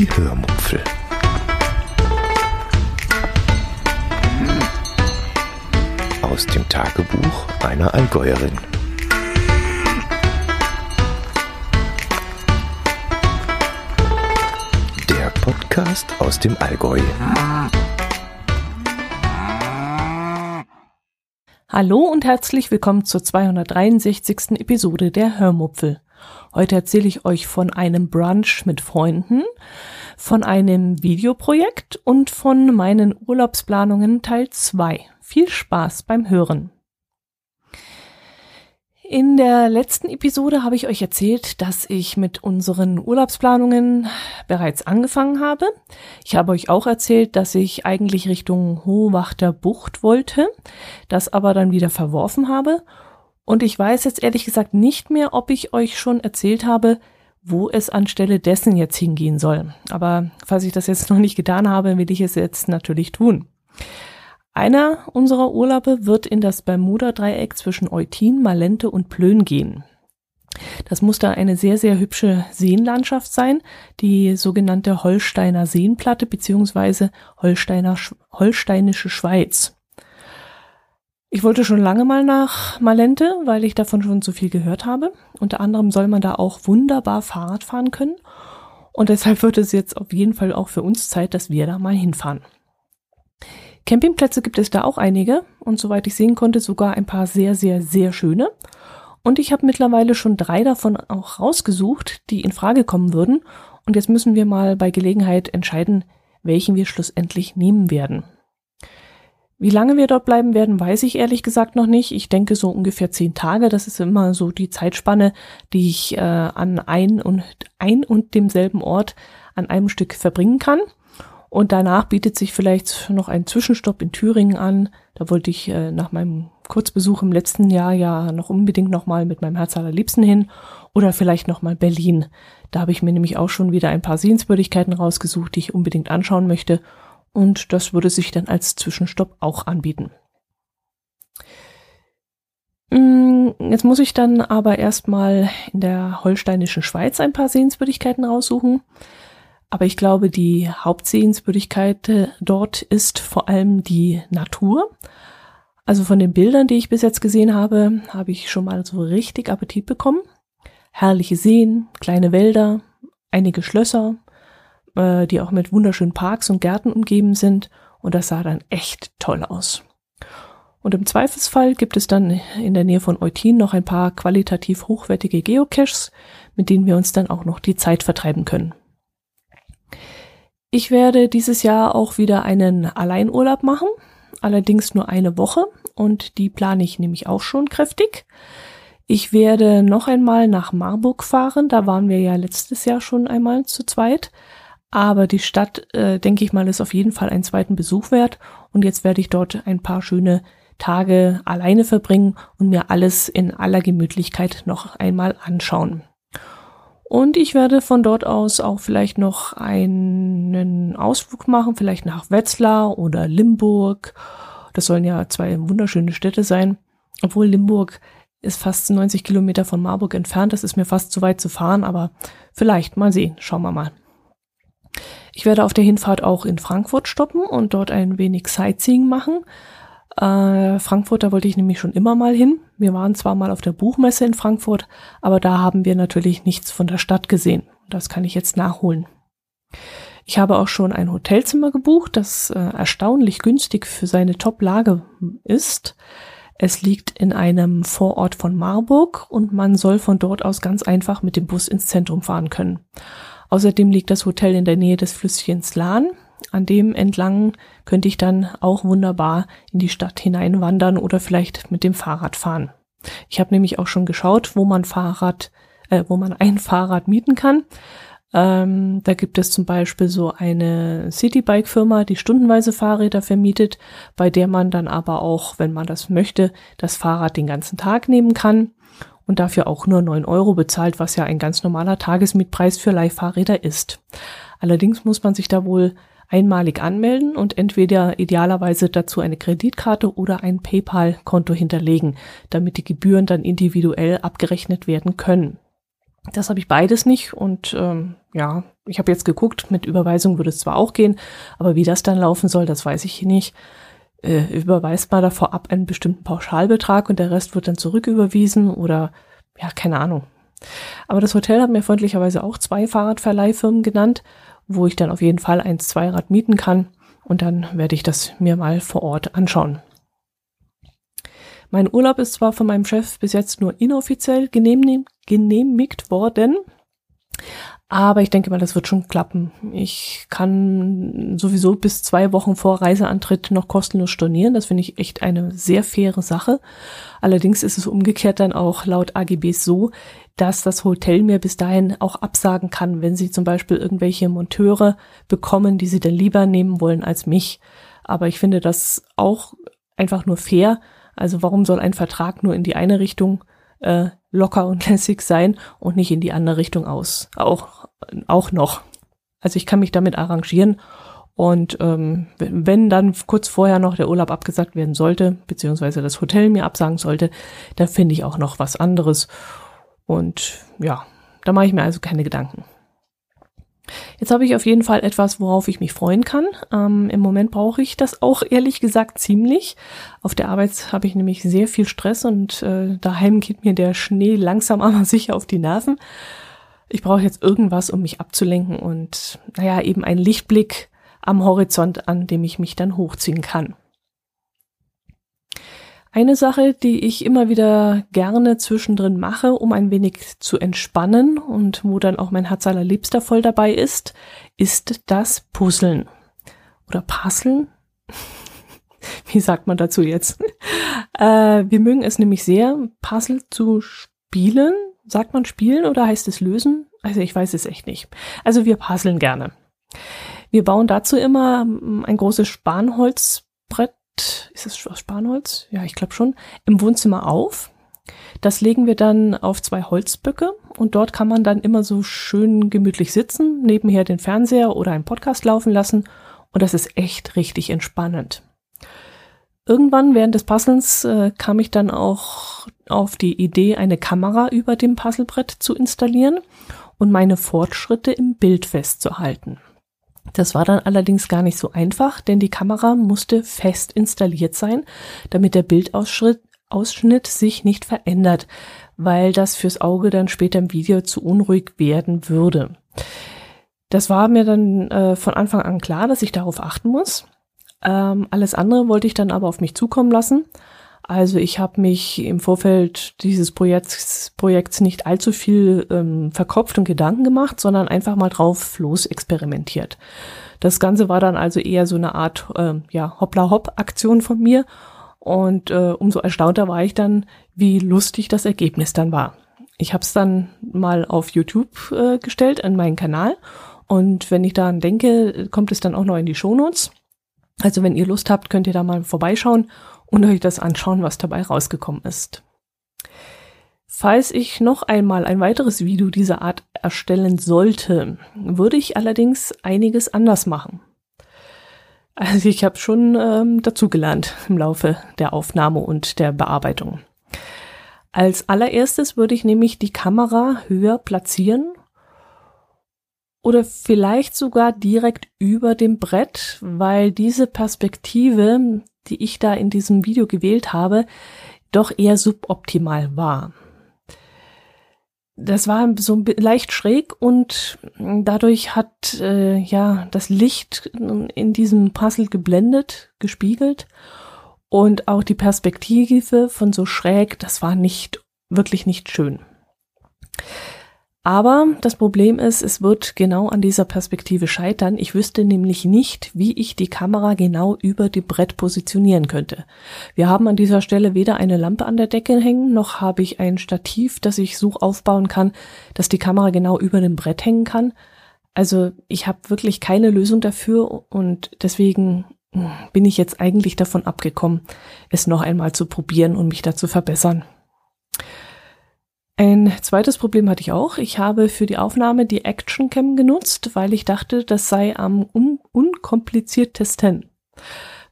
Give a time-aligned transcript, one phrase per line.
[0.00, 0.82] Die Hörmupfel.
[6.22, 8.52] Aus dem Tagebuch einer Allgäuerin.
[15.10, 17.02] Der Podcast aus dem Allgäu.
[21.68, 24.60] Hallo und herzlich willkommen zur 263.
[24.60, 26.00] Episode der Hörmupfel.
[26.54, 29.44] Heute erzähle ich euch von einem Brunch mit Freunden,
[30.16, 35.00] von einem Videoprojekt und von meinen Urlaubsplanungen Teil 2.
[35.20, 36.70] Viel Spaß beim Hören.
[39.12, 44.06] In der letzten Episode habe ich euch erzählt, dass ich mit unseren Urlaubsplanungen
[44.46, 45.66] bereits angefangen habe.
[46.24, 50.48] Ich habe euch auch erzählt, dass ich eigentlich Richtung Hohwachter Bucht wollte,
[51.08, 52.84] das aber dann wieder verworfen habe.
[53.50, 57.00] Und ich weiß jetzt ehrlich gesagt nicht mehr, ob ich euch schon erzählt habe,
[57.42, 59.74] wo es anstelle dessen jetzt hingehen soll.
[59.90, 63.46] Aber falls ich das jetzt noch nicht getan habe, will ich es jetzt natürlich tun.
[64.52, 69.82] Einer unserer Urlaube wird in das Bermuda-Dreieck zwischen Eutin, Malente und Plön gehen.
[70.88, 73.62] Das muss da eine sehr, sehr hübsche Seenlandschaft sein,
[73.98, 77.10] die sogenannte Holsteiner Seenplatte beziehungsweise
[77.42, 77.96] Holsteiner,
[78.30, 79.76] Holsteinische Schweiz.
[81.32, 85.12] Ich wollte schon lange mal nach Malente, weil ich davon schon so viel gehört habe.
[85.38, 88.16] Unter anderem soll man da auch wunderbar Fahrrad fahren können.
[88.92, 91.78] Und deshalb wird es jetzt auf jeden Fall auch für uns Zeit, dass wir da
[91.78, 92.40] mal hinfahren.
[93.86, 97.54] Campingplätze gibt es da auch einige und soweit ich sehen konnte, sogar ein paar sehr,
[97.54, 98.50] sehr, sehr schöne.
[99.22, 103.44] Und ich habe mittlerweile schon drei davon auch rausgesucht, die in Frage kommen würden.
[103.86, 106.04] Und jetzt müssen wir mal bei Gelegenheit entscheiden,
[106.42, 108.24] welchen wir schlussendlich nehmen werden.
[109.62, 112.12] Wie lange wir dort bleiben werden, weiß ich ehrlich gesagt noch nicht.
[112.12, 113.68] Ich denke so ungefähr zehn Tage.
[113.68, 115.34] Das ist immer so die Zeitspanne,
[115.74, 117.44] die ich äh, an ein und
[117.78, 119.14] ein und demselben Ort
[119.54, 120.80] an einem Stück verbringen kann.
[121.50, 124.88] Und danach bietet sich vielleicht noch ein Zwischenstopp in Thüringen an.
[125.14, 129.42] Da wollte ich äh, nach meinem Kurzbesuch im letzten Jahr ja noch unbedingt nochmal mit
[129.42, 130.48] meinem Herz allerliebsten hin.
[130.94, 132.24] Oder vielleicht nochmal Berlin.
[132.70, 136.10] Da habe ich mir nämlich auch schon wieder ein paar Sehenswürdigkeiten rausgesucht, die ich unbedingt
[136.10, 136.80] anschauen möchte.
[137.32, 140.10] Und das würde sich dann als Zwischenstopp auch anbieten.
[142.90, 148.82] Mm, jetzt muss ich dann aber erstmal in der holsteinischen Schweiz ein paar Sehenswürdigkeiten raussuchen.
[149.70, 154.90] Aber ich glaube, die Hauptsehenswürdigkeit dort ist vor allem die Natur.
[155.86, 159.00] Also von den Bildern, die ich bis jetzt gesehen habe, habe ich schon mal so
[159.00, 160.20] richtig Appetit bekommen.
[160.90, 162.80] Herrliche Seen, kleine Wälder,
[163.30, 164.16] einige Schlösser,
[165.00, 167.70] äh, die auch mit wunderschönen Parks und Gärten umgeben sind.
[168.00, 169.82] Und das sah dann echt toll aus.
[170.82, 174.88] Und im Zweifelsfall gibt es dann in der Nähe von Eutin noch ein paar qualitativ
[174.88, 176.10] hochwertige Geocaches,
[176.56, 178.74] mit denen wir uns dann auch noch die Zeit vertreiben können.
[180.70, 183.88] Ich werde dieses Jahr auch wieder einen Alleinurlaub machen,
[184.40, 188.24] allerdings nur eine Woche und die plane ich nämlich auch schon kräftig.
[189.06, 193.64] Ich werde noch einmal nach Marburg fahren, da waren wir ja letztes Jahr schon einmal
[193.64, 194.30] zu zweit,
[194.90, 198.38] aber die Stadt, äh, denke ich mal, ist auf jeden Fall einen zweiten Besuch wert
[198.72, 200.42] und jetzt werde ich dort ein paar schöne
[200.78, 206.02] Tage alleine verbringen und mir alles in aller Gemütlichkeit noch einmal anschauen.
[207.04, 212.98] Und ich werde von dort aus auch vielleicht noch einen Ausflug machen, vielleicht nach Wetzlar
[212.98, 214.14] oder Limburg.
[214.74, 216.78] Das sollen ja zwei wunderschöne Städte sein.
[217.22, 218.00] Obwohl Limburg
[218.42, 220.52] ist fast 90 Kilometer von Marburg entfernt.
[220.52, 222.12] Das ist mir fast zu weit zu fahren, aber
[222.52, 223.34] vielleicht mal sehen.
[223.40, 223.90] Schauen wir mal.
[225.34, 229.44] Ich werde auf der Hinfahrt auch in Frankfurt stoppen und dort ein wenig Sightseeing machen.
[230.16, 232.60] Äh, Frankfurt, da wollte ich nämlich schon immer mal hin.
[232.78, 234.88] Wir waren zwar mal auf der Buchmesse in Frankfurt,
[235.20, 237.62] aber da haben wir natürlich nichts von der Stadt gesehen.
[237.88, 239.06] Das kann ich jetzt nachholen.
[240.24, 245.02] Ich habe auch schon ein Hotelzimmer gebucht, das äh, erstaunlich günstig für seine Top-Lage
[245.44, 245.96] ist.
[246.58, 251.22] Es liegt in einem Vorort von Marburg und man soll von dort aus ganz einfach
[251.22, 252.80] mit dem Bus ins Zentrum fahren können.
[253.50, 256.10] Außerdem liegt das Hotel in der Nähe des Flüsschens Lahn
[256.50, 257.52] an dem entlang
[257.84, 262.70] könnte ich dann auch wunderbar in die Stadt hineinwandern oder vielleicht mit dem Fahrrad fahren.
[263.28, 265.50] Ich habe nämlich auch schon geschaut, wo man Fahrrad,
[265.88, 267.64] äh, wo man ein Fahrrad mieten kann.
[268.32, 273.78] Ähm, da gibt es zum Beispiel so eine Citybike-Firma, die stundenweise Fahrräder vermietet,
[274.16, 278.08] bei der man dann aber auch, wenn man das möchte, das Fahrrad den ganzen Tag
[278.08, 278.70] nehmen kann
[279.30, 283.62] und dafür auch nur neun Euro bezahlt, was ja ein ganz normaler Tagesmietpreis für Leihfahrräder
[283.62, 284.00] ist.
[284.58, 285.94] Allerdings muss man sich da wohl
[286.26, 292.16] einmalig anmelden und entweder idealerweise dazu eine Kreditkarte oder ein PayPal-Konto hinterlegen,
[292.50, 295.58] damit die Gebühren dann individuell abgerechnet werden können.
[296.32, 300.50] Das habe ich beides nicht und ähm, ja, ich habe jetzt geguckt, mit Überweisung würde
[300.50, 301.20] es zwar auch gehen,
[301.56, 303.54] aber wie das dann laufen soll, das weiß ich nicht.
[304.22, 309.12] Äh, überweist man da vorab einen bestimmten Pauschalbetrag und der Rest wird dann zurücküberwiesen oder
[309.58, 310.24] ja, keine Ahnung.
[311.08, 314.22] Aber das Hotel hat mir freundlicherweise auch zwei Fahrradverleihfirmen genannt,
[314.68, 316.88] wo ich dann auf jeden Fall ein Zweirad mieten kann
[317.24, 319.80] und dann werde ich das mir mal vor Ort anschauen.
[321.70, 326.56] Mein Urlaub ist zwar von meinem Chef bis jetzt nur inoffiziell genehmigt worden,
[327.92, 329.50] aber ich denke mal, das wird schon klappen.
[329.72, 334.54] Ich kann sowieso bis zwei Wochen vor Reiseantritt noch kostenlos stornieren.
[334.54, 336.60] Das finde ich echt eine sehr faire Sache.
[337.20, 339.90] Allerdings ist es umgekehrt dann auch laut AGBs so,
[340.36, 344.96] dass das Hotel mir bis dahin auch absagen kann, wenn sie zum Beispiel irgendwelche Monteure
[345.26, 347.58] bekommen, die sie dann lieber nehmen wollen als mich.
[348.04, 349.54] Aber ich finde das auch
[349.96, 350.80] einfach nur fair.
[351.16, 353.42] Also warum soll ein Vertrag nur in die eine Richtung
[353.80, 357.28] äh, locker und lässig sein und nicht in die andere Richtung aus.
[357.36, 357.88] Auch,
[358.26, 358.82] auch noch.
[359.40, 360.80] Also ich kann mich damit arrangieren.
[361.34, 366.50] Und ähm, wenn dann kurz vorher noch der Urlaub abgesagt werden sollte, beziehungsweise das Hotel
[366.50, 367.30] mir absagen sollte,
[367.76, 369.26] dann finde ich auch noch was anderes.
[370.04, 371.06] Und ja,
[371.44, 372.64] da mache ich mir also keine Gedanken.
[374.18, 376.46] Jetzt habe ich auf jeden Fall etwas, worauf ich mich freuen kann.
[376.72, 379.76] Ähm, Im Moment brauche ich das auch ehrlich gesagt ziemlich.
[380.22, 383.94] Auf der Arbeit habe ich nämlich sehr viel Stress und äh, daheim geht mir der
[383.94, 385.98] Schnee langsam aber sicher auf die Nerven.
[386.88, 390.88] Ich brauche jetzt irgendwas, um mich abzulenken und naja, eben einen Lichtblick
[391.22, 393.74] am Horizont, an dem ich mich dann hochziehen kann.
[396.12, 401.84] Eine Sache, die ich immer wieder gerne zwischendrin mache, um ein wenig zu entspannen und
[401.84, 404.14] wo dann auch mein Herz allerliebster voll dabei ist,
[404.56, 406.08] ist das Puzzeln.
[406.88, 407.68] Oder Puzzeln?
[409.26, 410.42] Wie sagt man dazu jetzt?
[411.18, 414.74] äh, wir mögen es nämlich sehr, Puzzle zu spielen.
[415.06, 416.86] Sagt man spielen oder heißt es lösen?
[417.02, 418.08] Also ich weiß es echt nicht.
[418.44, 419.52] Also wir puzzeln gerne.
[420.50, 423.94] Wir bauen dazu immer ein großes Spanholzbrett
[424.52, 425.66] ist es aus Spanholz?
[425.70, 426.34] Ja, ich glaube schon,
[426.64, 427.70] im Wohnzimmer auf.
[428.40, 432.70] Das legen wir dann auf zwei Holzböcke und dort kann man dann immer so schön
[432.70, 436.04] gemütlich sitzen, nebenher den Fernseher oder einen Podcast laufen lassen
[436.52, 438.42] und das ist echt richtig entspannend.
[439.66, 444.74] Irgendwann während des Puzzlens äh, kam ich dann auch auf die Idee, eine Kamera über
[444.74, 446.40] dem Puzzlebrett zu installieren
[446.98, 449.58] und meine Fortschritte im Bild festzuhalten.
[450.32, 454.84] Das war dann allerdings gar nicht so einfach, denn die Kamera musste fest installiert sein,
[455.30, 456.40] damit der Bildausschnitt
[456.72, 458.46] Ausschnitt sich nicht verändert,
[458.96, 462.76] weil das fürs Auge dann später im Video zu unruhig werden würde.
[463.88, 467.26] Das war mir dann äh, von Anfang an klar, dass ich darauf achten muss.
[467.82, 470.44] Ähm, alles andere wollte ich dann aber auf mich zukommen lassen
[471.10, 476.84] also ich habe mich im Vorfeld dieses Projekts, Projekts nicht allzu viel ähm, verkopft und
[476.84, 479.98] Gedanken gemacht, sondern einfach mal drauf los experimentiert.
[480.60, 484.66] Das Ganze war dann also eher so eine Art äh, ja, Hoppla-Hopp-Aktion von mir.
[485.18, 489.34] Und äh, umso erstaunter war ich dann, wie lustig das Ergebnis dann war.
[489.78, 493.36] Ich habe es dann mal auf YouTube äh, gestellt, an meinen Kanal.
[493.88, 496.92] Und wenn ich daran denke, kommt es dann auch noch in die Shownotes.
[497.62, 499.70] Also wenn ihr Lust habt, könnt ihr da mal vorbeischauen
[500.10, 502.42] und euch das anschauen, was dabei rausgekommen ist.
[503.86, 510.12] Falls ich noch einmal ein weiteres Video dieser Art erstellen sollte, würde ich allerdings einiges
[510.12, 510.80] anders machen.
[512.14, 517.00] Also ich habe schon ähm, dazugelernt im Laufe der Aufnahme und der Bearbeitung.
[518.12, 521.72] Als allererstes würde ich nämlich die Kamera höher platzieren
[523.42, 530.04] oder vielleicht sogar direkt über dem Brett, weil diese Perspektive die ich da in diesem
[530.06, 531.06] Video gewählt habe,
[531.72, 533.52] doch eher suboptimal war.
[535.36, 542.26] Das war so leicht schräg und dadurch hat äh, ja das Licht in diesem Puzzle
[542.26, 543.86] geblendet, gespiegelt
[544.68, 549.40] und auch die Perspektive von so schräg, das war nicht wirklich nicht schön.
[551.22, 554.96] Aber das Problem ist, es wird genau an dieser Perspektive scheitern.
[554.96, 559.66] Ich wüsste nämlich nicht, wie ich die Kamera genau über dem Brett positionieren könnte.
[560.14, 563.38] Wir haben an dieser Stelle weder eine Lampe an der Decke hängen, noch habe ich
[563.38, 565.52] ein Stativ, das ich so aufbauen kann,
[565.92, 567.92] dass die Kamera genau über dem Brett hängen kann.
[568.54, 572.24] Also ich habe wirklich keine Lösung dafür und deswegen
[572.54, 574.62] hm, bin ich jetzt eigentlich davon abgekommen,
[575.10, 577.44] es noch einmal zu probieren und mich da zu verbessern.
[579.40, 580.98] Ein zweites Problem hatte ich auch.
[580.98, 585.24] Ich habe für die Aufnahme die Action Cam genutzt, weil ich dachte, das sei am
[585.32, 587.24] un unkompliziertesten.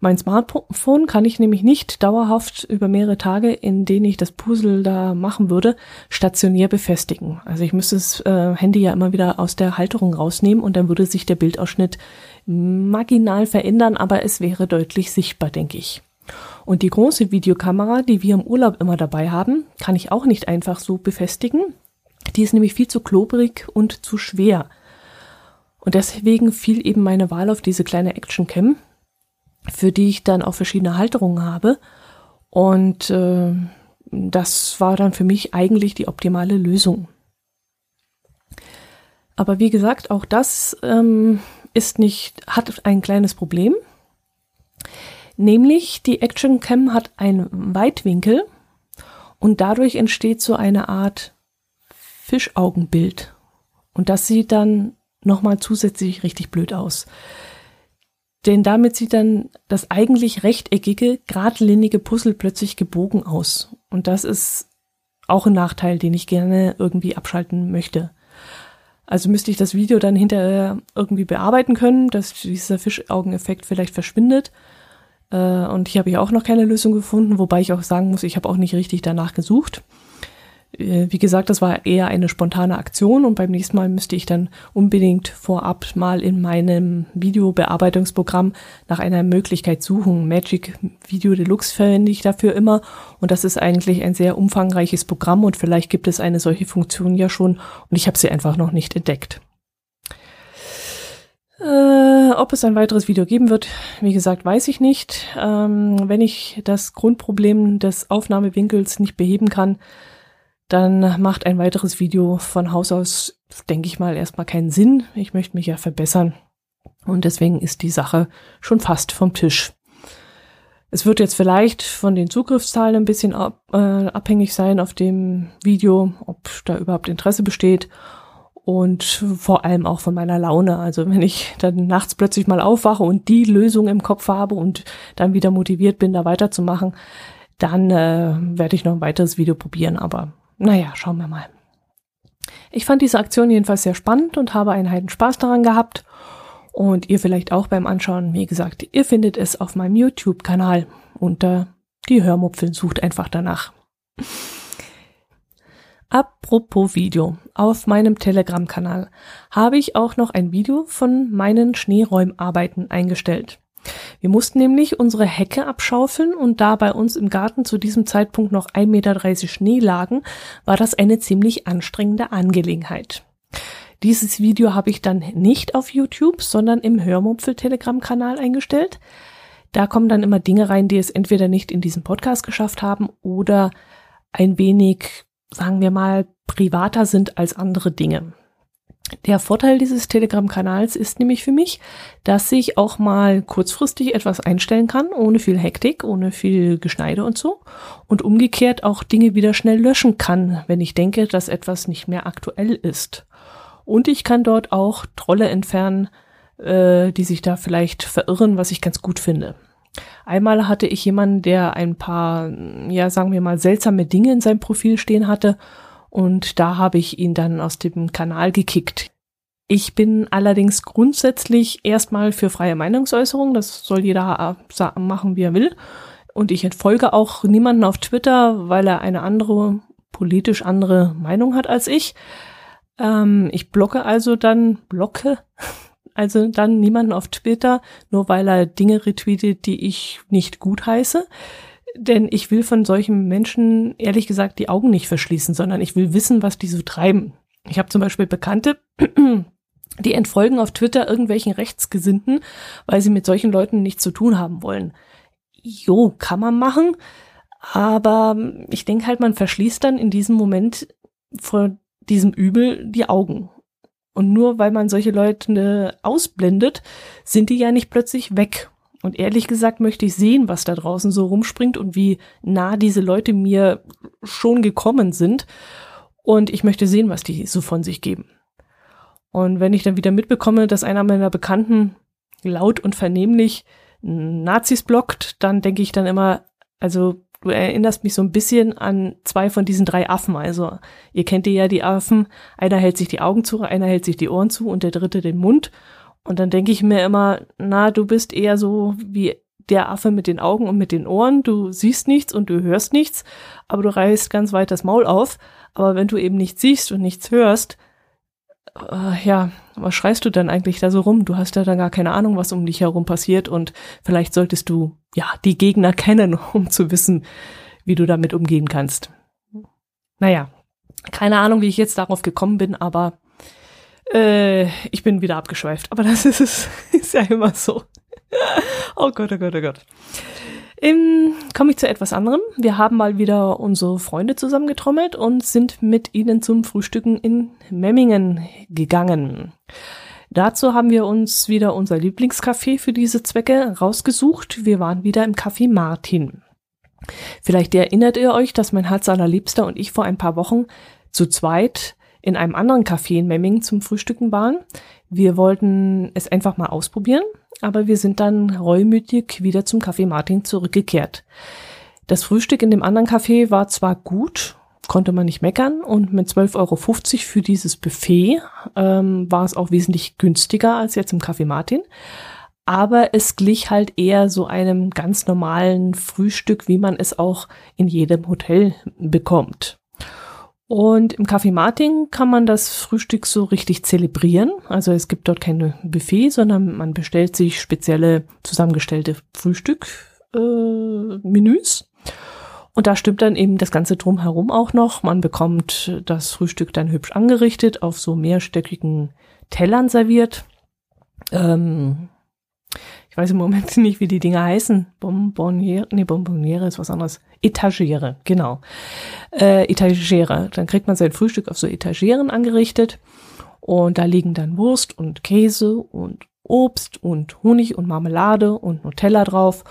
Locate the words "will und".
225.52-226.50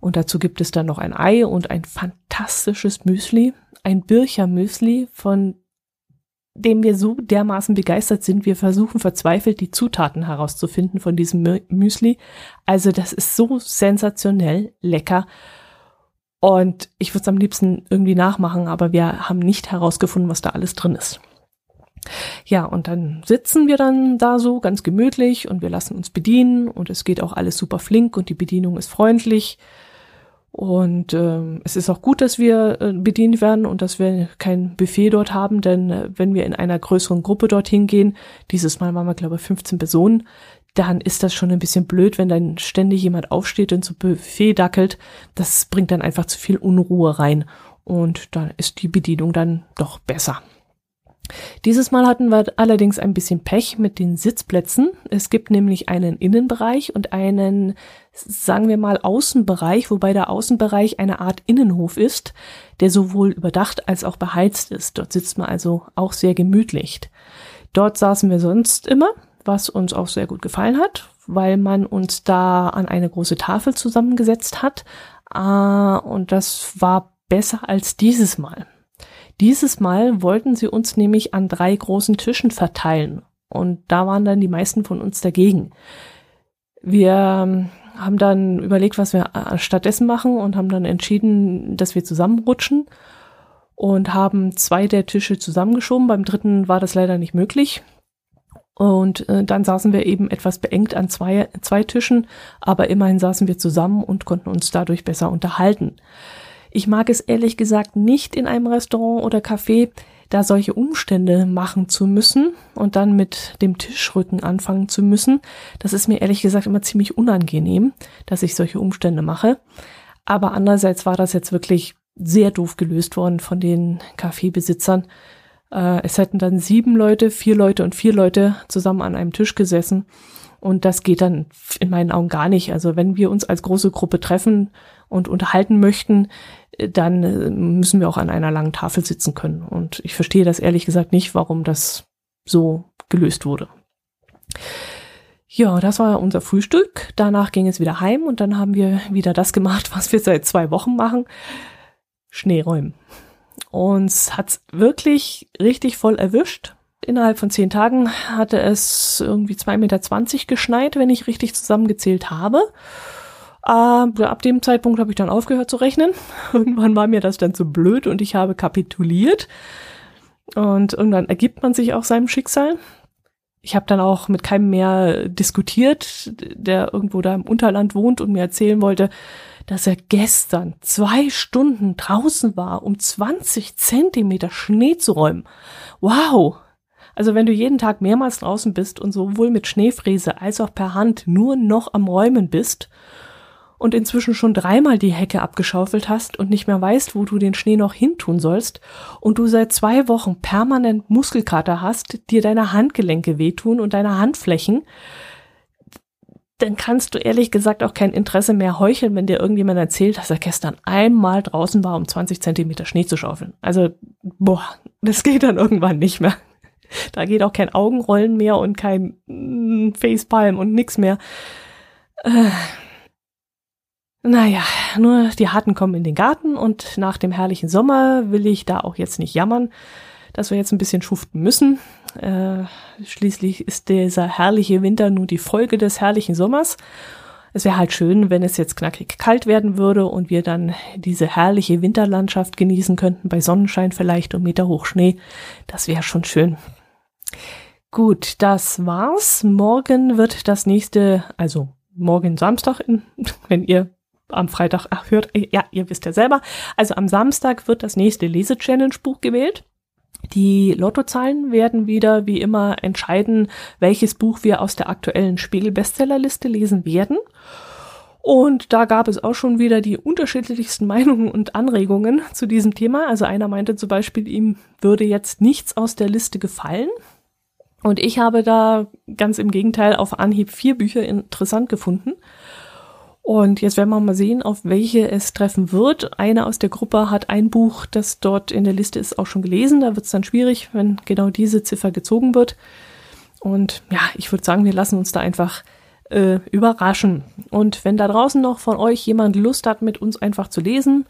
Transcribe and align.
Und 0.00 0.16
dazu 0.16 0.38
gibt 0.38 0.60
es 0.60 0.70
dann 0.70 0.86
noch 0.86 0.98
ein 0.98 1.12
Ei 1.12 1.44
und 1.44 1.70
ein 1.70 1.84
fantastisches 1.84 3.04
Müsli. 3.04 3.52
Ein 3.82 4.02
Bircher 4.02 4.46
Müsli 4.46 5.08
von 5.12 5.56
dem 6.54 6.82
wir 6.82 6.96
so 6.96 7.14
dermaßen 7.14 7.74
begeistert 7.74 8.22
sind. 8.22 8.44
Wir 8.44 8.56
versuchen 8.56 9.00
verzweifelt 9.00 9.60
die 9.60 9.70
Zutaten 9.70 10.26
herauszufinden 10.26 11.00
von 11.00 11.16
diesem 11.16 11.60
Müsli. 11.68 12.18
Also 12.66 12.92
das 12.92 13.12
ist 13.12 13.36
so 13.36 13.58
sensationell 13.58 14.72
lecker. 14.80 15.26
Und 16.40 16.90
ich 16.98 17.14
würde 17.14 17.22
es 17.22 17.28
am 17.28 17.38
liebsten 17.38 17.84
irgendwie 17.88 18.16
nachmachen, 18.16 18.66
aber 18.66 18.92
wir 18.92 19.28
haben 19.28 19.38
nicht 19.38 19.70
herausgefunden, 19.70 20.28
was 20.30 20.42
da 20.42 20.50
alles 20.50 20.74
drin 20.74 20.96
ist. 20.96 21.20
Ja, 22.44 22.64
und 22.64 22.88
dann 22.88 23.22
sitzen 23.24 23.68
wir 23.68 23.76
dann 23.76 24.18
da 24.18 24.38
so 24.38 24.60
ganz 24.60 24.82
gemütlich 24.82 25.48
und 25.48 25.62
wir 25.62 25.70
lassen 25.70 25.96
uns 25.96 26.10
bedienen 26.10 26.68
und 26.68 26.90
es 26.90 27.04
geht 27.04 27.22
auch 27.22 27.32
alles 27.32 27.56
super 27.56 27.78
flink 27.78 28.16
und 28.16 28.28
die 28.28 28.34
Bedienung 28.34 28.76
ist 28.76 28.88
freundlich. 28.88 29.56
Und 30.52 31.14
ähm, 31.14 31.62
es 31.64 31.76
ist 31.76 31.88
auch 31.88 32.02
gut, 32.02 32.20
dass 32.20 32.38
wir 32.38 32.76
äh, 32.80 32.92
bedient 32.92 33.40
werden 33.40 33.64
und 33.64 33.80
dass 33.80 33.98
wir 33.98 34.28
kein 34.36 34.76
Buffet 34.76 35.08
dort 35.08 35.32
haben, 35.32 35.62
denn 35.62 35.90
äh, 35.90 36.10
wenn 36.14 36.34
wir 36.34 36.44
in 36.44 36.54
einer 36.54 36.78
größeren 36.78 37.22
Gruppe 37.22 37.48
dorthin 37.48 37.86
gehen, 37.86 38.18
dieses 38.50 38.78
Mal 38.78 38.94
waren 38.94 39.06
wir, 39.06 39.14
glaube 39.14 39.36
ich, 39.36 39.40
15 39.40 39.78
Personen, 39.78 40.28
dann 40.74 41.00
ist 41.00 41.22
das 41.22 41.32
schon 41.32 41.50
ein 41.50 41.58
bisschen 41.58 41.86
blöd, 41.86 42.18
wenn 42.18 42.28
dann 42.28 42.58
ständig 42.58 43.02
jemand 43.02 43.30
aufsteht 43.30 43.72
und 43.72 43.82
zu 43.82 43.94
Buffet 43.94 44.54
dackelt. 44.54 44.98
Das 45.34 45.66
bringt 45.66 45.90
dann 45.90 46.02
einfach 46.02 46.26
zu 46.26 46.38
viel 46.38 46.58
Unruhe 46.58 47.18
rein. 47.18 47.46
Und 47.84 48.34
da 48.36 48.50
ist 48.56 48.82
die 48.82 48.88
Bedienung 48.88 49.32
dann 49.32 49.64
doch 49.76 49.98
besser. 49.98 50.42
Dieses 51.64 51.90
Mal 51.90 52.06
hatten 52.06 52.28
wir 52.28 52.44
allerdings 52.56 52.98
ein 52.98 53.14
bisschen 53.14 53.40
Pech 53.40 53.78
mit 53.78 53.98
den 53.98 54.16
Sitzplätzen. 54.16 54.90
Es 55.10 55.30
gibt 55.30 55.50
nämlich 55.50 55.88
einen 55.88 56.16
Innenbereich 56.16 56.94
und 56.94 57.12
einen, 57.12 57.74
sagen 58.12 58.68
wir 58.68 58.76
mal, 58.76 58.98
Außenbereich, 58.98 59.90
wobei 59.90 60.12
der 60.12 60.28
Außenbereich 60.28 60.98
eine 61.00 61.20
Art 61.20 61.42
Innenhof 61.46 61.96
ist, 61.96 62.34
der 62.80 62.90
sowohl 62.90 63.30
überdacht 63.30 63.88
als 63.88 64.04
auch 64.04 64.16
beheizt 64.16 64.70
ist. 64.70 64.98
Dort 64.98 65.12
sitzt 65.12 65.38
man 65.38 65.48
also 65.48 65.86
auch 65.94 66.12
sehr 66.12 66.34
gemütlich. 66.34 67.00
Dort 67.72 67.96
saßen 67.96 68.28
wir 68.30 68.38
sonst 68.38 68.86
immer, 68.86 69.08
was 69.44 69.68
uns 69.68 69.92
auch 69.92 70.08
sehr 70.08 70.26
gut 70.26 70.42
gefallen 70.42 70.78
hat, 70.78 71.08
weil 71.26 71.56
man 71.56 71.86
uns 71.86 72.22
da 72.22 72.68
an 72.68 72.86
eine 72.86 73.08
große 73.08 73.36
Tafel 73.36 73.74
zusammengesetzt 73.74 74.62
hat. 74.62 74.84
Ah, 75.30 75.96
und 75.96 76.32
das 76.32 76.74
war 76.80 77.16
besser 77.28 77.68
als 77.68 77.96
dieses 77.96 78.36
Mal. 78.36 78.66
Dieses 79.40 79.80
Mal 79.80 80.22
wollten 80.22 80.54
sie 80.54 80.68
uns 80.68 80.96
nämlich 80.96 81.32
an 81.32 81.48
drei 81.48 81.74
großen 81.74 82.18
Tischen 82.18 82.50
verteilen. 82.50 83.22
Und 83.48 83.82
da 83.88 84.06
waren 84.06 84.24
dann 84.24 84.40
die 84.40 84.48
meisten 84.48 84.84
von 84.84 85.00
uns 85.00 85.20
dagegen. 85.20 85.70
Wir 86.82 87.44
ähm, 87.44 87.70
haben 87.96 88.18
dann 88.18 88.58
überlegt, 88.58 88.98
was 88.98 89.12
wir 89.12 89.30
äh, 89.34 89.58
stattdessen 89.58 90.06
machen 90.06 90.36
und 90.38 90.56
haben 90.56 90.68
dann 90.68 90.84
entschieden, 90.84 91.76
dass 91.76 91.94
wir 91.94 92.04
zusammenrutschen 92.04 92.86
und 93.74 94.14
haben 94.14 94.56
zwei 94.56 94.86
der 94.86 95.06
Tische 95.06 95.38
zusammengeschoben. 95.38 96.06
Beim 96.06 96.24
dritten 96.24 96.68
war 96.68 96.80
das 96.80 96.94
leider 96.94 97.18
nicht 97.18 97.34
möglich. 97.34 97.82
Und 98.74 99.28
äh, 99.28 99.44
dann 99.44 99.64
saßen 99.64 99.92
wir 99.92 100.06
eben 100.06 100.30
etwas 100.30 100.58
beengt 100.58 100.94
an 100.94 101.08
zwei, 101.08 101.48
zwei 101.60 101.82
Tischen, 101.84 102.26
aber 102.60 102.88
immerhin 102.90 103.18
saßen 103.18 103.46
wir 103.46 103.58
zusammen 103.58 104.02
und 104.02 104.24
konnten 104.24 104.48
uns 104.48 104.70
dadurch 104.70 105.04
besser 105.04 105.30
unterhalten. 105.30 105.96
Ich 106.70 106.86
mag 106.86 107.10
es 107.10 107.20
ehrlich 107.20 107.56
gesagt 107.58 107.96
nicht 107.96 108.34
in 108.34 108.46
einem 108.46 108.66
Restaurant 108.66 109.24
oder 109.24 109.40
Café, 109.40 109.90
da 110.32 110.42
solche 110.42 110.72
Umstände 110.72 111.44
machen 111.44 111.90
zu 111.90 112.06
müssen 112.06 112.54
und 112.74 112.96
dann 112.96 113.14
mit 113.14 113.54
dem 113.60 113.76
Tischrücken 113.76 114.42
anfangen 114.42 114.88
zu 114.88 115.02
müssen. 115.02 115.40
Das 115.78 115.92
ist 115.92 116.08
mir 116.08 116.22
ehrlich 116.22 116.40
gesagt 116.40 116.66
immer 116.66 116.80
ziemlich 116.80 117.18
unangenehm, 117.18 117.92
dass 118.24 118.42
ich 118.42 118.54
solche 118.54 118.80
Umstände 118.80 119.20
mache. 119.20 119.58
Aber 120.24 120.52
andererseits 120.52 121.04
war 121.04 121.16
das 121.16 121.34
jetzt 121.34 121.52
wirklich 121.52 121.94
sehr 122.14 122.50
doof 122.50 122.78
gelöst 122.78 123.18
worden 123.18 123.40
von 123.40 123.60
den 123.60 123.98
Kaffeebesitzern. 124.16 125.06
Äh, 125.70 126.02
es 126.02 126.16
hätten 126.16 126.38
dann 126.38 126.58
sieben 126.58 126.96
Leute, 126.96 127.30
vier 127.30 127.54
Leute 127.54 127.84
und 127.84 127.94
vier 127.94 128.14
Leute 128.14 128.56
zusammen 128.68 129.02
an 129.02 129.16
einem 129.16 129.34
Tisch 129.34 129.54
gesessen. 129.54 130.06
Und 130.62 130.84
das 130.84 131.02
geht 131.02 131.20
dann 131.20 131.46
in 131.80 131.90
meinen 131.90 132.12
Augen 132.12 132.28
gar 132.28 132.48
nicht. 132.48 132.72
Also 132.72 132.94
wenn 132.94 133.16
wir 133.16 133.32
uns 133.32 133.42
als 133.42 133.62
große 133.62 133.90
Gruppe 133.90 134.20
treffen 134.20 134.70
und 135.08 135.26
unterhalten 135.26 135.80
möchten, 135.80 136.28
dann 136.78 137.24
äh, 137.24 137.50
müssen 137.50 137.98
wir 137.98 138.08
auch 138.08 138.16
an 138.16 138.30
einer 138.30 138.52
langen 138.52 138.72
Tafel 138.72 139.04
sitzen 139.04 139.34
können. 139.34 139.62
Und 139.62 140.00
ich 140.04 140.14
verstehe 140.14 140.44
das 140.44 140.60
ehrlich 140.60 140.86
gesagt 140.86 141.10
nicht, 141.10 141.34
warum 141.34 141.64
das 141.64 142.04
so 142.44 142.84
gelöst 143.08 143.44
wurde. 143.44 143.66
Ja, 145.48 145.80
das 145.80 145.98
war 145.98 146.20
unser 146.20 146.40
Frühstück. 146.40 147.12
Danach 147.16 147.50
ging 147.50 147.66
es 147.66 147.80
wieder 147.80 148.00
heim 148.00 148.22
und 148.22 148.40
dann 148.40 148.56
haben 148.56 148.74
wir 148.74 149.00
wieder 149.10 149.32
das 149.32 149.52
gemacht, 149.52 149.90
was 149.96 150.12
wir 150.12 150.20
seit 150.20 150.44
zwei 150.44 150.70
Wochen 150.70 150.94
machen. 150.94 151.24
Schneeräumen. 152.30 152.94
Uns 153.72 154.36
hat's 154.36 154.62
wirklich 154.70 155.50
richtig 155.60 155.96
voll 155.96 156.14
erwischt. 156.14 156.76
Innerhalb 157.04 157.38
von 157.38 157.50
zehn 157.50 157.68
Tagen 157.68 158.10
hatte 158.10 158.60
es 158.60 159.20
irgendwie 159.20 159.56
zwei 159.56 159.76
Meter 159.76 160.00
zwanzig 160.00 160.46
geschneit, 160.46 160.94
wenn 160.96 161.10
ich 161.10 161.26
richtig 161.26 161.54
zusammengezählt 161.54 162.30
habe. 162.30 162.62
Äh, 163.64 163.70
ab 163.70 164.42
dem 164.42 164.62
Zeitpunkt 164.62 165.00
habe 165.00 165.10
ich 165.10 165.16
dann 165.16 165.28
aufgehört 165.28 165.68
zu 165.68 165.76
rechnen. 165.76 166.12
Irgendwann 166.52 166.94
war 166.94 167.08
mir 167.08 167.20
das 167.20 167.38
dann 167.38 167.54
zu 167.54 167.70
blöd 167.70 168.06
und 168.06 168.20
ich 168.20 168.34
habe 168.34 168.54
kapituliert. 168.54 169.48
Und 170.54 170.92
irgendwann 170.92 171.28
ergibt 171.28 171.62
man 171.62 171.72
sich 171.72 171.94
auch 171.94 172.04
seinem 172.04 172.28
Schicksal. 172.28 172.76
ich 173.62 173.76
habe 173.76 173.86
dann 173.86 174.00
auch 174.00 174.28
mit 174.28 174.42
keinem 174.42 174.70
mehr 174.70 175.28
diskutiert, 175.28 176.32
der 176.36 176.92
irgendwo 176.92 177.22
da 177.22 177.34
im 177.34 177.42
Unterland 177.42 177.94
wohnt 177.94 178.20
und 178.20 178.32
mir 178.32 178.40
erzählen 178.40 178.82
wollte, 178.82 179.08
dass 179.66 179.86
er 179.86 179.96
gestern 179.96 180.74
zwei 180.80 181.30
Stunden 181.30 181.96
draußen 181.96 182.56
war, 182.56 182.82
um 182.82 182.98
20 182.98 183.76
Zentimeter 183.76 184.50
Schnee 184.50 184.98
zu 184.98 185.12
räumen. 185.12 185.44
Wow! 186.00 186.56
Also 187.14 187.34
wenn 187.34 187.46
du 187.46 187.52
jeden 187.52 187.78
Tag 187.78 188.00
mehrmals 188.00 188.38
draußen 188.38 188.74
bist 188.74 189.00
und 189.00 189.12
sowohl 189.12 189.50
mit 189.50 189.66
Schneefräse 189.66 190.40
als 190.40 190.60
auch 190.60 190.74
per 190.74 190.94
Hand 190.94 191.24
nur 191.26 191.56
noch 191.56 191.92
am 191.92 192.08
Räumen 192.08 192.48
bist 192.48 192.88
und 193.78 193.94
inzwischen 193.94 194.34
schon 194.34 194.54
dreimal 194.54 194.96
die 194.96 195.12
Hecke 195.12 195.42
abgeschaufelt 195.42 196.08
hast 196.08 196.38
und 196.38 196.50
nicht 196.50 196.68
mehr 196.68 196.80
weißt, 196.80 197.16
wo 197.16 197.24
du 197.24 197.38
den 197.38 197.52
Schnee 197.52 197.76
noch 197.76 197.94
hintun 197.94 198.38
sollst 198.38 198.80
und 199.20 199.38
du 199.38 199.46
seit 199.48 199.72
zwei 199.72 200.06
Wochen 200.08 200.40
permanent 200.40 201.10
Muskelkater 201.10 201.80
hast, 201.80 202.30
dir 202.30 202.42
deine 202.42 202.72
Handgelenke 202.72 203.38
wehtun 203.38 203.80
und 203.80 203.92
deine 203.92 204.18
Handflächen, 204.18 204.82
dann 206.58 206.76
kannst 206.76 207.14
du 207.14 207.18
ehrlich 207.18 207.50
gesagt 207.50 207.82
auch 207.82 207.92
kein 207.92 208.12
Interesse 208.12 208.54
mehr 208.54 208.78
heucheln, 208.78 209.16
wenn 209.16 209.26
dir 209.26 209.40
irgendjemand 209.40 209.80
erzählt, 209.80 210.16
dass 210.16 210.30
er 210.30 210.38
gestern 210.38 210.76
einmal 210.84 211.42
draußen 211.42 211.82
war, 211.82 211.96
um 211.96 212.06
20 212.06 212.40
Zentimeter 212.40 212.84
Schnee 212.84 213.04
zu 213.04 213.16
schaufeln. 213.16 213.54
Also, 213.60 213.88
boah, 214.22 214.62
das 215.00 215.24
geht 215.24 215.42
dann 215.42 215.56
irgendwann 215.56 215.98
nicht 215.98 216.20
mehr. 216.20 216.36
Da 217.12 217.24
geht 217.24 217.42
auch 217.42 217.52
kein 217.52 217.72
Augenrollen 217.72 218.36
mehr 218.36 218.56
und 218.56 218.76
kein 218.76 219.16
mm, 219.26 219.92
Facepalm 219.94 220.58
und 220.58 220.72
nix 220.72 220.98
mehr. 220.98 221.18
Äh, 222.24 222.50
naja, 224.24 224.62
nur 224.98 225.30
die 225.38 225.48
Harten 225.48 225.74
kommen 225.74 225.94
in 225.94 226.04
den 226.04 226.14
Garten 226.14 226.56
und 226.56 226.96
nach 226.96 227.16
dem 227.16 227.32
herrlichen 227.32 227.68
Sommer 227.68 228.30
will 228.30 228.46
ich 228.46 228.64
da 228.64 228.80
auch 228.80 228.96
jetzt 228.96 229.18
nicht 229.18 229.34
jammern, 229.34 229.70
dass 230.32 230.50
wir 230.50 230.58
jetzt 230.58 230.72
ein 230.72 230.78
bisschen 230.78 231.02
schuften 231.02 231.42
müssen. 231.42 231.80
Äh, 232.20 232.64
schließlich 233.04 233.66
ist 233.66 233.88
dieser 233.88 234.28
herrliche 234.28 234.80
Winter 234.82 235.10
nur 235.10 235.26
die 235.26 235.38
Folge 235.38 235.76
des 235.76 236.00
herrlichen 236.00 236.36
Sommers. 236.36 236.76
Es 237.52 237.64
wäre 237.64 237.76
halt 237.76 237.92
schön, 237.92 238.30
wenn 238.30 238.42
es 238.42 238.56
jetzt 238.56 238.76
knackig 238.76 239.18
kalt 239.18 239.46
werden 239.46 239.76
würde 239.76 240.06
und 240.06 240.30
wir 240.30 240.42
dann 240.42 240.72
diese 240.96 241.26
herrliche 241.26 241.82
Winterlandschaft 241.82 242.56
genießen 242.56 242.96
könnten, 242.96 243.28
bei 243.28 243.40
Sonnenschein 243.40 243.92
vielleicht 243.92 244.34
und 244.34 244.44
Meter 244.44 244.68
hoch 244.68 244.86
Schnee. 244.86 245.16
Das 245.66 245.88
wäre 245.88 246.02
schon 246.02 246.24
schön. 246.24 246.56
Gut, 247.90 248.36
das 248.38 248.86
war's. 248.86 249.44
Morgen 249.44 250.16
wird 250.16 250.48
das 250.48 250.66
nächste, 250.66 251.24
also 251.36 251.68
morgen 251.94 252.36
Samstag, 252.36 252.80
wenn 253.48 253.64
ihr 253.64 253.90
am 254.28 254.48
Freitag 254.48 254.86
ach, 254.90 255.10
hört, 255.10 255.28
ja, 255.34 255.64
ihr 255.72 255.90
wisst 255.90 256.06
ja 256.06 256.12
selber. 256.12 256.40
Also 256.76 256.94
am 256.94 257.06
Samstag 257.08 257.68
wird 257.68 257.82
das 257.82 257.96
nächste 257.96 258.26
Lese-Challenge-Buch 258.26 259.20
gewählt. 259.20 259.64
Die 260.34 260.72
Lottozahlen 260.72 261.52
werden 261.52 261.86
wieder 261.86 262.26
wie 262.26 262.40
immer 262.40 262.76
entscheiden, 262.82 263.48
welches 263.78 264.14
Buch 264.14 264.40
wir 264.42 264.60
aus 264.60 264.76
der 264.76 264.88
aktuellen 264.88 265.36
Spiegel-Bestsellerliste 265.36 266.48
lesen 266.48 266.84
werden. 266.84 267.18
Und 268.22 268.72
da 268.72 268.84
gab 268.84 269.08
es 269.08 269.22
auch 269.22 269.34
schon 269.34 269.58
wieder 269.58 269.80
die 269.80 269.98
unterschiedlichsten 269.98 270.86
Meinungen 270.86 271.30
und 271.30 271.54
Anregungen 271.54 272.22
zu 272.32 272.46
diesem 272.46 272.74
Thema. 272.74 273.08
Also 273.08 273.24
einer 273.24 273.48
meinte 273.48 273.76
zum 273.76 273.88
Beispiel, 273.88 274.28
ihm 274.28 274.56
würde 274.80 275.04
jetzt 275.04 275.40
nichts 275.40 275.76
aus 275.76 275.96
der 275.96 276.08
Liste 276.08 276.38
gefallen. 276.38 276.88
Und 277.82 277.98
ich 277.98 278.18
habe 278.18 278.42
da 278.42 278.86
ganz 279.16 279.38
im 279.38 279.50
Gegenteil 279.50 279.96
auf 279.96 280.18
Anhieb 280.18 280.50
vier 280.50 280.76
Bücher 280.76 281.02
interessant 281.02 281.68
gefunden. 281.68 282.12
Und 283.22 283.60
jetzt 283.60 283.76
werden 283.76 283.90
wir 283.90 284.00
mal 284.00 284.14
sehen, 284.14 284.42
auf 284.42 284.64
welche 284.64 285.10
es 285.10 285.32
treffen 285.32 285.70
wird. 285.70 286.18
Eine 286.18 286.46
aus 286.46 286.58
der 286.58 286.68
Gruppe 286.68 287.10
hat 287.10 287.30
ein 287.30 287.50
Buch, 287.50 287.86
das 287.86 288.18
dort 288.18 288.50
in 288.50 288.64
der 288.64 288.72
Liste 288.72 288.98
ist, 288.98 289.18
auch 289.18 289.26
schon 289.26 289.42
gelesen. 289.42 289.80
Da 289.80 289.94
wird 289.94 290.06
es 290.06 290.12
dann 290.12 290.24
schwierig, 290.24 290.70
wenn 290.72 290.96
genau 291.04 291.30
diese 291.30 291.62
Ziffer 291.62 291.92
gezogen 291.92 292.34
wird. 292.34 292.56
Und 293.40 293.82
ja, 293.90 294.00
ich 294.14 294.30
würde 294.32 294.44
sagen, 294.44 294.64
wir 294.64 294.72
lassen 294.72 294.98
uns 294.98 295.12
da 295.12 295.20
einfach 295.20 295.62
äh, 296.10 296.40
überraschen. 296.50 297.24
Und 297.50 297.84
wenn 297.84 297.96
da 297.96 298.08
draußen 298.08 298.40
noch 298.40 298.58
von 298.58 298.76
euch 298.76 299.06
jemand 299.06 299.36
Lust 299.36 299.66
hat, 299.66 299.82
mit 299.82 299.98
uns 299.98 300.20
einfach 300.20 300.48
zu 300.48 300.60
lesen, 300.60 301.06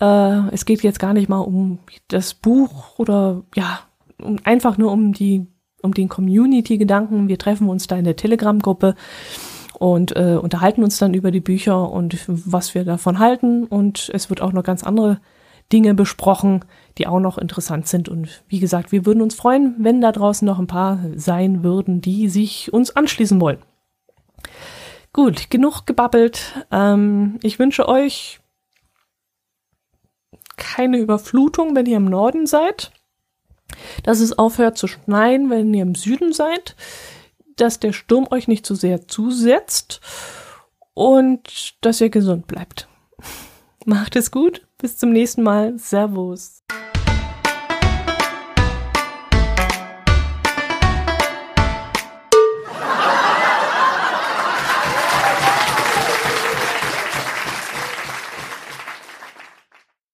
äh, 0.00 0.48
es 0.50 0.64
geht 0.64 0.82
jetzt 0.82 0.98
gar 0.98 1.12
nicht 1.12 1.28
mal 1.28 1.38
um 1.38 1.78
das 2.08 2.34
Buch 2.34 2.98
oder 2.98 3.42
ja, 3.54 3.80
um, 4.20 4.38
einfach 4.44 4.78
nur 4.78 4.92
um 4.92 5.12
die, 5.12 5.46
um 5.82 5.92
den 5.94 6.08
Community-Gedanken. 6.08 7.28
Wir 7.28 7.38
treffen 7.38 7.68
uns 7.68 7.86
da 7.86 7.96
in 7.96 8.04
der 8.04 8.16
Telegram-Gruppe 8.16 8.94
und 9.78 10.16
äh, 10.16 10.38
unterhalten 10.40 10.84
uns 10.84 10.98
dann 10.98 11.14
über 11.14 11.30
die 11.30 11.40
Bücher 11.40 11.90
und 11.90 12.16
was 12.28 12.74
wir 12.74 12.84
davon 12.84 13.18
halten. 13.18 13.64
Und 13.64 14.10
es 14.14 14.30
wird 14.30 14.40
auch 14.40 14.52
noch 14.52 14.64
ganz 14.64 14.84
andere 14.84 15.20
Dinge 15.72 15.94
besprochen, 15.94 16.64
die 16.98 17.06
auch 17.06 17.20
noch 17.20 17.38
interessant 17.38 17.88
sind. 17.88 18.08
Und 18.08 18.42
wie 18.48 18.60
gesagt, 18.60 18.92
wir 18.92 19.06
würden 19.06 19.22
uns 19.22 19.34
freuen, 19.34 19.74
wenn 19.78 20.00
da 20.00 20.12
draußen 20.12 20.46
noch 20.46 20.58
ein 20.58 20.66
paar 20.66 21.00
sein 21.16 21.64
würden, 21.64 22.00
die 22.00 22.28
sich 22.28 22.72
uns 22.72 22.94
anschließen 22.94 23.40
wollen. 23.40 23.58
Gut, 25.12 25.50
genug 25.50 25.86
gebabbelt. 25.86 26.64
Ähm, 26.70 27.38
ich 27.42 27.58
wünsche 27.58 27.88
euch 27.88 28.40
keine 30.56 30.98
Überflutung, 30.98 31.74
wenn 31.74 31.86
ihr 31.86 31.96
im 31.96 32.06
Norden 32.06 32.46
seid. 32.46 32.92
Dass 34.02 34.20
es 34.20 34.38
aufhört 34.38 34.78
zu 34.78 34.86
schneien, 34.86 35.50
wenn 35.50 35.72
ihr 35.74 35.82
im 35.82 35.94
Süden 35.94 36.32
seid 36.32 36.76
dass 37.56 37.80
der 37.80 37.92
Sturm 37.92 38.26
euch 38.30 38.48
nicht 38.48 38.66
zu 38.66 38.74
sehr 38.74 39.06
zusetzt 39.08 40.00
und 40.94 41.74
dass 41.80 42.00
ihr 42.00 42.10
gesund 42.10 42.46
bleibt. 42.46 42.88
Macht 43.84 44.16
es 44.16 44.30
gut. 44.30 44.66
Bis 44.78 44.96
zum 44.96 45.12
nächsten 45.12 45.42
Mal. 45.42 45.78
Servus. 45.78 46.62